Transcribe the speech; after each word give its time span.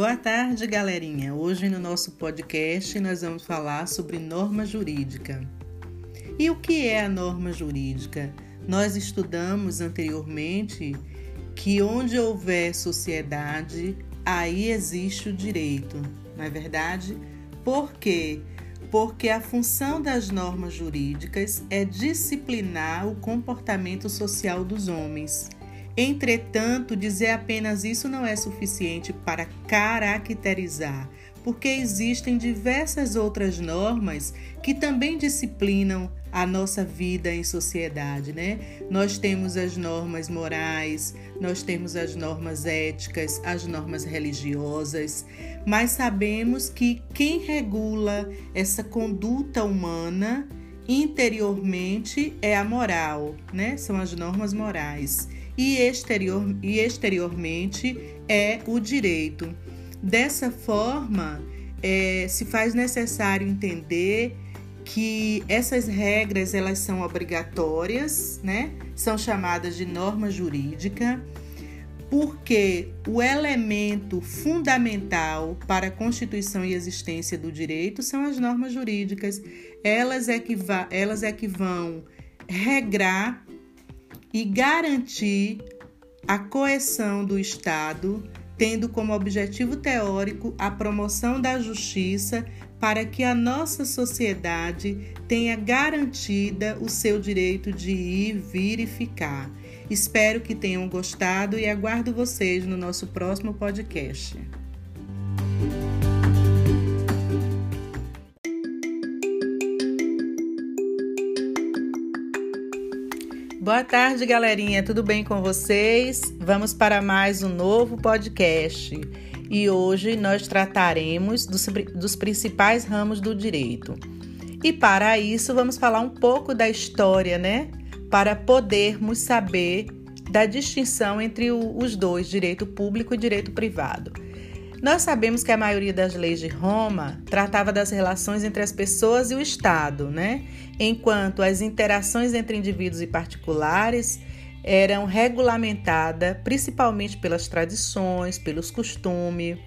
Boa 0.00 0.16
tarde, 0.16 0.66
galerinha. 0.66 1.34
Hoje 1.34 1.68
no 1.68 1.78
nosso 1.78 2.12
podcast 2.12 2.98
nós 3.00 3.20
vamos 3.20 3.44
falar 3.44 3.86
sobre 3.86 4.18
norma 4.18 4.64
jurídica. 4.64 5.46
E 6.38 6.48
o 6.48 6.56
que 6.56 6.88
é 6.88 7.04
a 7.04 7.08
norma 7.08 7.52
jurídica? 7.52 8.32
Nós 8.66 8.96
estudamos 8.96 9.82
anteriormente 9.82 10.96
que 11.54 11.82
onde 11.82 12.18
houver 12.18 12.74
sociedade, 12.74 13.94
aí 14.24 14.70
existe 14.70 15.28
o 15.28 15.34
direito, 15.34 16.00
não 16.34 16.44
é 16.46 16.48
verdade? 16.48 17.14
Por 17.62 17.92
quê? 17.92 18.40
Porque 18.90 19.28
a 19.28 19.38
função 19.38 20.00
das 20.00 20.30
normas 20.30 20.72
jurídicas 20.72 21.62
é 21.68 21.84
disciplinar 21.84 23.06
o 23.06 23.16
comportamento 23.16 24.08
social 24.08 24.64
dos 24.64 24.88
homens 24.88 25.50
Entretanto, 25.96 26.96
dizer 26.96 27.30
apenas 27.30 27.84
isso 27.84 28.08
não 28.08 28.24
é 28.24 28.36
suficiente 28.36 29.12
para 29.12 29.46
caracterizar, 29.66 31.10
porque 31.42 31.68
existem 31.68 32.38
diversas 32.38 33.16
outras 33.16 33.58
normas 33.58 34.32
que 34.62 34.74
também 34.74 35.18
disciplinam 35.18 36.10
a 36.32 36.46
nossa 36.46 36.84
vida 36.84 37.34
em 37.34 37.42
sociedade, 37.42 38.32
né? 38.32 38.58
Nós 38.88 39.18
temos 39.18 39.56
as 39.56 39.76
normas 39.76 40.28
morais, 40.28 41.14
nós 41.40 41.62
temos 41.62 41.96
as 41.96 42.14
normas 42.14 42.66
éticas, 42.66 43.40
as 43.44 43.66
normas 43.66 44.04
religiosas, 44.04 45.26
mas 45.66 45.90
sabemos 45.90 46.68
que 46.68 47.02
quem 47.12 47.40
regula 47.40 48.30
essa 48.54 48.84
conduta 48.84 49.64
humana 49.64 50.48
interiormente 50.88 52.32
é 52.42 52.56
a 52.56 52.64
moral, 52.64 53.36
né? 53.52 53.76
São 53.76 54.00
as 54.00 54.12
normas 54.14 54.52
morais 54.52 55.28
e, 55.56 55.78
exterior, 55.78 56.54
e 56.62 56.78
exteriormente 56.78 57.98
é 58.28 58.60
o 58.66 58.78
direito. 58.80 59.54
Dessa 60.02 60.50
forma, 60.50 61.42
é, 61.82 62.26
se 62.28 62.44
faz 62.44 62.74
necessário 62.74 63.46
entender 63.46 64.36
que 64.84 65.44
essas 65.48 65.86
regras 65.86 66.54
elas 66.54 66.78
são 66.78 67.02
obrigatórias, 67.02 68.40
né? 68.42 68.70
São 68.96 69.16
chamadas 69.16 69.76
de 69.76 69.84
norma 69.84 70.30
jurídica, 70.30 71.22
porque 72.10 72.88
o 73.06 73.22
elemento 73.22 74.20
fundamental 74.20 75.56
para 75.66 75.86
a 75.86 75.90
constituição 75.90 76.64
e 76.64 76.74
existência 76.74 77.38
do 77.38 77.52
direito 77.52 78.02
são 78.02 78.24
as 78.24 78.36
normas 78.36 78.72
jurídicas. 78.72 79.40
Elas 79.84 80.28
é 80.28 80.40
que, 80.40 80.58
elas 80.90 81.22
é 81.22 81.30
que 81.30 81.46
vão 81.46 82.04
regrar 82.48 83.46
e 84.34 84.44
garantir 84.44 85.60
a 86.26 86.38
coesão 86.38 87.24
do 87.24 87.38
Estado, 87.38 88.28
tendo 88.58 88.88
como 88.88 89.14
objetivo 89.14 89.76
teórico 89.76 90.52
a 90.58 90.68
promoção 90.68 91.40
da 91.40 91.60
justiça 91.60 92.44
para 92.80 93.04
que 93.04 93.22
a 93.22 93.34
nossa 93.34 93.84
sociedade 93.84 95.14
tenha 95.28 95.54
garantida 95.54 96.76
o 96.80 96.88
seu 96.88 97.20
direito 97.20 97.70
de 97.70 97.92
ir, 97.92 98.38
vir 98.38 98.80
e 98.80 98.86
ficar. 98.86 99.50
Espero 99.90 100.40
que 100.40 100.54
tenham 100.54 100.88
gostado 100.88 101.58
e 101.58 101.68
aguardo 101.68 102.14
vocês 102.14 102.64
no 102.64 102.76
nosso 102.76 103.08
próximo 103.08 103.52
podcast. 103.52 104.38
Boa 113.60 113.82
tarde, 113.82 114.24
galerinha. 114.24 114.80
Tudo 114.84 115.02
bem 115.02 115.24
com 115.24 115.42
vocês? 115.42 116.22
Vamos 116.38 116.72
para 116.72 117.02
mais 117.02 117.42
um 117.42 117.48
novo 117.48 117.96
podcast. 117.96 118.94
E 119.50 119.68
hoje 119.68 120.14
nós 120.14 120.46
trataremos 120.46 121.46
dos, 121.46 121.66
dos 121.96 122.14
principais 122.14 122.84
ramos 122.84 123.20
do 123.20 123.34
direito. 123.34 123.96
E 124.62 124.72
para 124.72 125.18
isso, 125.18 125.52
vamos 125.52 125.76
falar 125.76 125.98
um 125.98 126.10
pouco 126.10 126.54
da 126.54 126.68
história, 126.68 127.36
né? 127.36 127.72
Para 128.10 128.34
podermos 128.34 129.18
saber 129.18 129.86
da 130.30 130.46
distinção 130.46 131.20
entre 131.20 131.50
os 131.50 131.96
dois, 131.96 132.28
direito 132.28 132.66
público 132.66 133.14
e 133.14 133.16
direito 133.16 133.52
privado. 133.52 134.12
Nós 134.82 135.02
sabemos 135.02 135.42
que 135.42 135.52
a 135.52 135.56
maioria 135.56 135.92
das 135.92 136.14
leis 136.14 136.40
de 136.40 136.48
Roma 136.48 137.22
tratava 137.26 137.72
das 137.72 137.90
relações 137.90 138.42
entre 138.42 138.62
as 138.62 138.72
pessoas 138.72 139.30
e 139.30 139.34
o 139.34 139.40
Estado, 139.40 140.10
né? 140.10 140.44
Enquanto 140.78 141.42
as 141.42 141.60
interações 141.60 142.32
entre 142.32 142.56
indivíduos 142.56 143.02
e 143.02 143.06
particulares 143.06 144.20
eram 144.64 145.04
regulamentadas 145.04 146.36
principalmente 146.42 147.18
pelas 147.18 147.46
tradições, 147.46 148.38
pelos 148.38 148.70
costumes. 148.70 149.58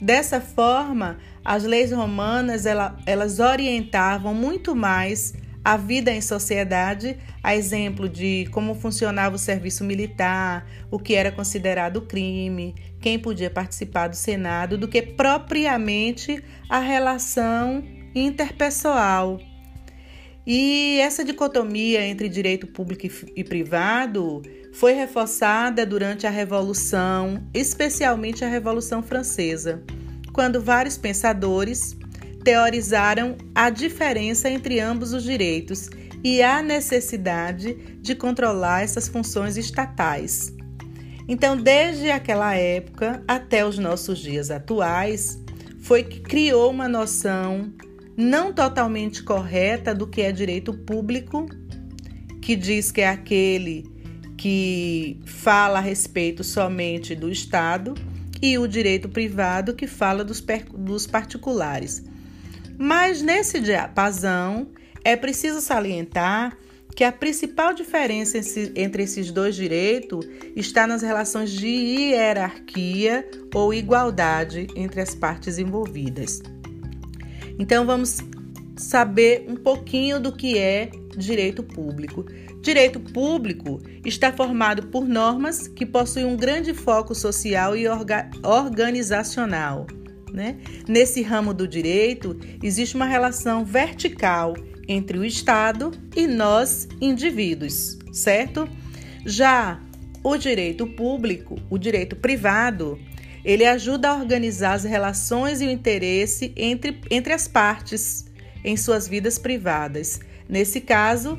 Dessa 0.00 0.40
forma, 0.40 1.18
as 1.44 1.64
leis 1.64 1.92
romanas 1.92 2.64
elas 2.66 3.38
orientavam 3.38 4.34
muito 4.34 4.74
mais 4.74 5.34
a 5.66 5.76
vida 5.76 6.12
em 6.12 6.20
sociedade, 6.20 7.18
a 7.42 7.56
exemplo 7.56 8.08
de 8.08 8.46
como 8.52 8.72
funcionava 8.72 9.34
o 9.34 9.38
serviço 9.38 9.82
militar, 9.82 10.64
o 10.92 10.96
que 10.96 11.16
era 11.16 11.32
considerado 11.32 12.02
crime, 12.02 12.72
quem 13.00 13.18
podia 13.18 13.50
participar 13.50 14.06
do 14.06 14.14
Senado, 14.14 14.78
do 14.78 14.86
que 14.86 15.02
propriamente 15.02 16.40
a 16.70 16.78
relação 16.78 17.82
interpessoal. 18.14 19.40
E 20.46 21.00
essa 21.00 21.24
dicotomia 21.24 22.06
entre 22.06 22.28
direito 22.28 22.68
público 22.68 23.08
e 23.34 23.42
privado 23.42 24.42
foi 24.72 24.92
reforçada 24.92 25.84
durante 25.84 26.28
a 26.28 26.30
Revolução, 26.30 27.42
especialmente 27.52 28.44
a 28.44 28.48
Revolução 28.48 29.02
Francesa, 29.02 29.82
quando 30.32 30.62
vários 30.62 30.96
pensadores 30.96 31.96
teorizaram 32.46 33.36
a 33.52 33.70
diferença 33.70 34.48
entre 34.48 34.78
ambos 34.78 35.12
os 35.12 35.24
direitos 35.24 35.90
e 36.22 36.40
a 36.44 36.62
necessidade 36.62 37.74
de 38.00 38.14
controlar 38.14 38.82
essas 38.82 39.08
funções 39.08 39.56
estatais. 39.56 40.54
Então, 41.26 41.56
desde 41.56 42.08
aquela 42.08 42.54
época 42.54 43.20
até 43.26 43.66
os 43.66 43.78
nossos 43.78 44.20
dias 44.20 44.52
atuais, 44.52 45.42
foi 45.80 46.04
que 46.04 46.20
criou 46.20 46.70
uma 46.70 46.88
noção 46.88 47.72
não 48.16 48.52
totalmente 48.52 49.24
correta 49.24 49.92
do 49.92 50.06
que 50.06 50.22
é 50.22 50.30
direito 50.30 50.72
público, 50.72 51.48
que 52.40 52.54
diz 52.54 52.92
que 52.92 53.00
é 53.00 53.08
aquele 53.08 53.84
que 54.38 55.18
fala 55.26 55.78
a 55.78 55.82
respeito 55.82 56.44
somente 56.44 57.12
do 57.12 57.28
Estado, 57.28 57.92
e 58.40 58.56
o 58.56 58.68
direito 58.68 59.08
privado, 59.08 59.74
que 59.74 59.88
fala 59.88 60.22
dos, 60.22 60.40
dos 60.78 61.08
particulares. 61.08 62.04
Mas 62.78 63.22
nesse 63.22 63.60
diapasão 63.60 64.68
é 65.04 65.16
preciso 65.16 65.60
salientar 65.60 66.56
que 66.94 67.04
a 67.04 67.12
principal 67.12 67.74
diferença 67.74 68.38
entre 68.74 69.02
esses 69.02 69.30
dois 69.30 69.54
direitos 69.54 70.26
está 70.54 70.86
nas 70.86 71.02
relações 71.02 71.50
de 71.50 71.68
hierarquia 71.68 73.28
ou 73.54 73.72
igualdade 73.72 74.66
entre 74.74 75.00
as 75.00 75.14
partes 75.14 75.58
envolvidas. 75.58 76.42
Então 77.58 77.84
vamos 77.84 78.18
saber 78.76 79.44
um 79.48 79.56
pouquinho 79.56 80.18
do 80.18 80.32
que 80.32 80.58
é 80.58 80.90
direito 81.16 81.62
público. 81.62 82.24
Direito 82.60 82.98
público 82.98 83.80
está 84.04 84.32
formado 84.32 84.88
por 84.88 85.06
normas 85.06 85.68
que 85.68 85.86
possuem 85.86 86.24
um 86.24 86.36
grande 86.36 86.74
foco 86.74 87.14
social 87.14 87.76
e 87.76 87.86
orga 87.86 88.30
organizacional 88.42 89.86
né? 90.32 90.56
Nesse 90.88 91.22
ramo 91.22 91.54
do 91.54 91.66
direito, 91.66 92.38
existe 92.62 92.94
uma 92.94 93.06
relação 93.06 93.64
vertical 93.64 94.54
entre 94.88 95.18
o 95.18 95.24
Estado 95.24 95.92
e 96.14 96.26
nós, 96.26 96.88
indivíduos, 97.00 97.98
certo? 98.12 98.68
Já 99.24 99.80
o 100.22 100.36
direito 100.36 100.86
público, 100.86 101.56
o 101.70 101.78
direito 101.78 102.16
privado, 102.16 102.98
ele 103.44 103.64
ajuda 103.64 104.10
a 104.10 104.16
organizar 104.16 104.74
as 104.74 104.84
relações 104.84 105.60
e 105.60 105.66
o 105.66 105.70
interesse 105.70 106.52
entre, 106.56 107.00
entre 107.10 107.32
as 107.32 107.46
partes 107.46 108.26
em 108.64 108.76
suas 108.76 109.06
vidas 109.06 109.38
privadas. 109.38 110.20
Nesse 110.48 110.80
caso, 110.80 111.38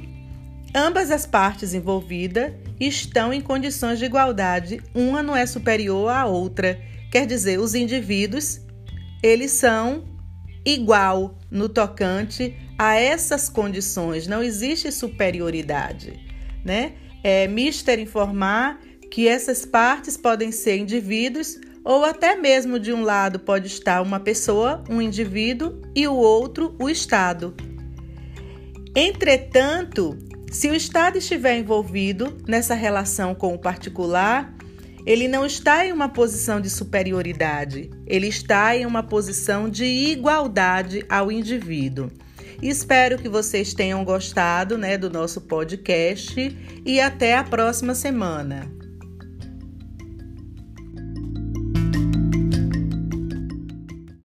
ambas 0.74 1.12
as 1.12 1.26
partes 1.26 1.74
envolvidas 1.74 2.54
estão 2.80 3.34
em 3.34 3.42
condições 3.42 4.00
de 4.00 4.06
igualdade, 4.06 4.82
uma 4.96 5.22
não 5.22 5.36
é 5.36 5.46
superior 5.46 6.10
à 6.10 6.26
outra. 6.26 6.80
Quer 7.12 7.26
dizer, 7.26 7.60
os 7.60 7.76
indivíduos 7.76 8.62
eles 9.22 9.52
são 9.52 10.04
igual 10.66 11.38
no 11.50 11.70
tocante 11.70 12.56
a 12.78 12.96
essas 12.96 13.50
condições, 13.50 14.28
não 14.28 14.44
existe 14.44 14.92
superioridade, 14.92 16.14
né? 16.64 16.94
É 17.24 17.48
mister 17.48 18.00
informar 18.00 18.80
que 19.10 19.28
essas 19.28 19.66
partes 19.66 20.16
podem 20.18 20.52
ser 20.52 20.78
indivíduos 20.78 21.58
ou 21.84 22.04
até 22.04 22.36
mesmo 22.36 22.78
de 22.78 22.92
um 22.92 23.02
lado 23.02 23.40
pode 23.40 23.68
estar 23.68 24.02
uma 24.02 24.20
pessoa, 24.20 24.84
um 24.90 25.02
indivíduo, 25.02 25.82
e 25.96 26.06
o 26.06 26.14
outro, 26.14 26.76
o 26.78 26.90
Estado. 26.90 27.56
Entretanto, 28.94 30.18
se 30.52 30.68
o 30.70 30.76
Estado 30.76 31.18
estiver 31.18 31.58
envolvido 31.58 32.38
nessa 32.46 32.74
relação 32.74 33.34
com 33.34 33.54
o 33.54 33.60
particular, 33.60 34.54
Ele 35.08 35.26
não 35.30 35.46
está 35.46 35.86
em 35.86 35.94
uma 35.94 36.10
posição 36.10 36.60
de 36.60 36.70
superioridade, 36.70 37.90
ele 38.06 38.28
está 38.28 38.76
em 38.76 38.86
uma 38.86 39.02
posição 39.02 39.70
de 39.70 39.86
igualdade 39.86 41.06
ao 41.08 41.32
indivíduo. 41.32 42.12
Espero 42.62 43.18
que 43.18 43.30
vocês 43.30 43.74
tenham 43.74 44.04
gostado 44.04 44.78
né, 44.78 44.98
do 44.98 45.10
nosso 45.10 45.40
podcast 45.40 46.58
e 46.86 47.00
até 47.00 47.38
a 47.38 47.44
próxima 47.46 47.96
semana. 47.96 48.70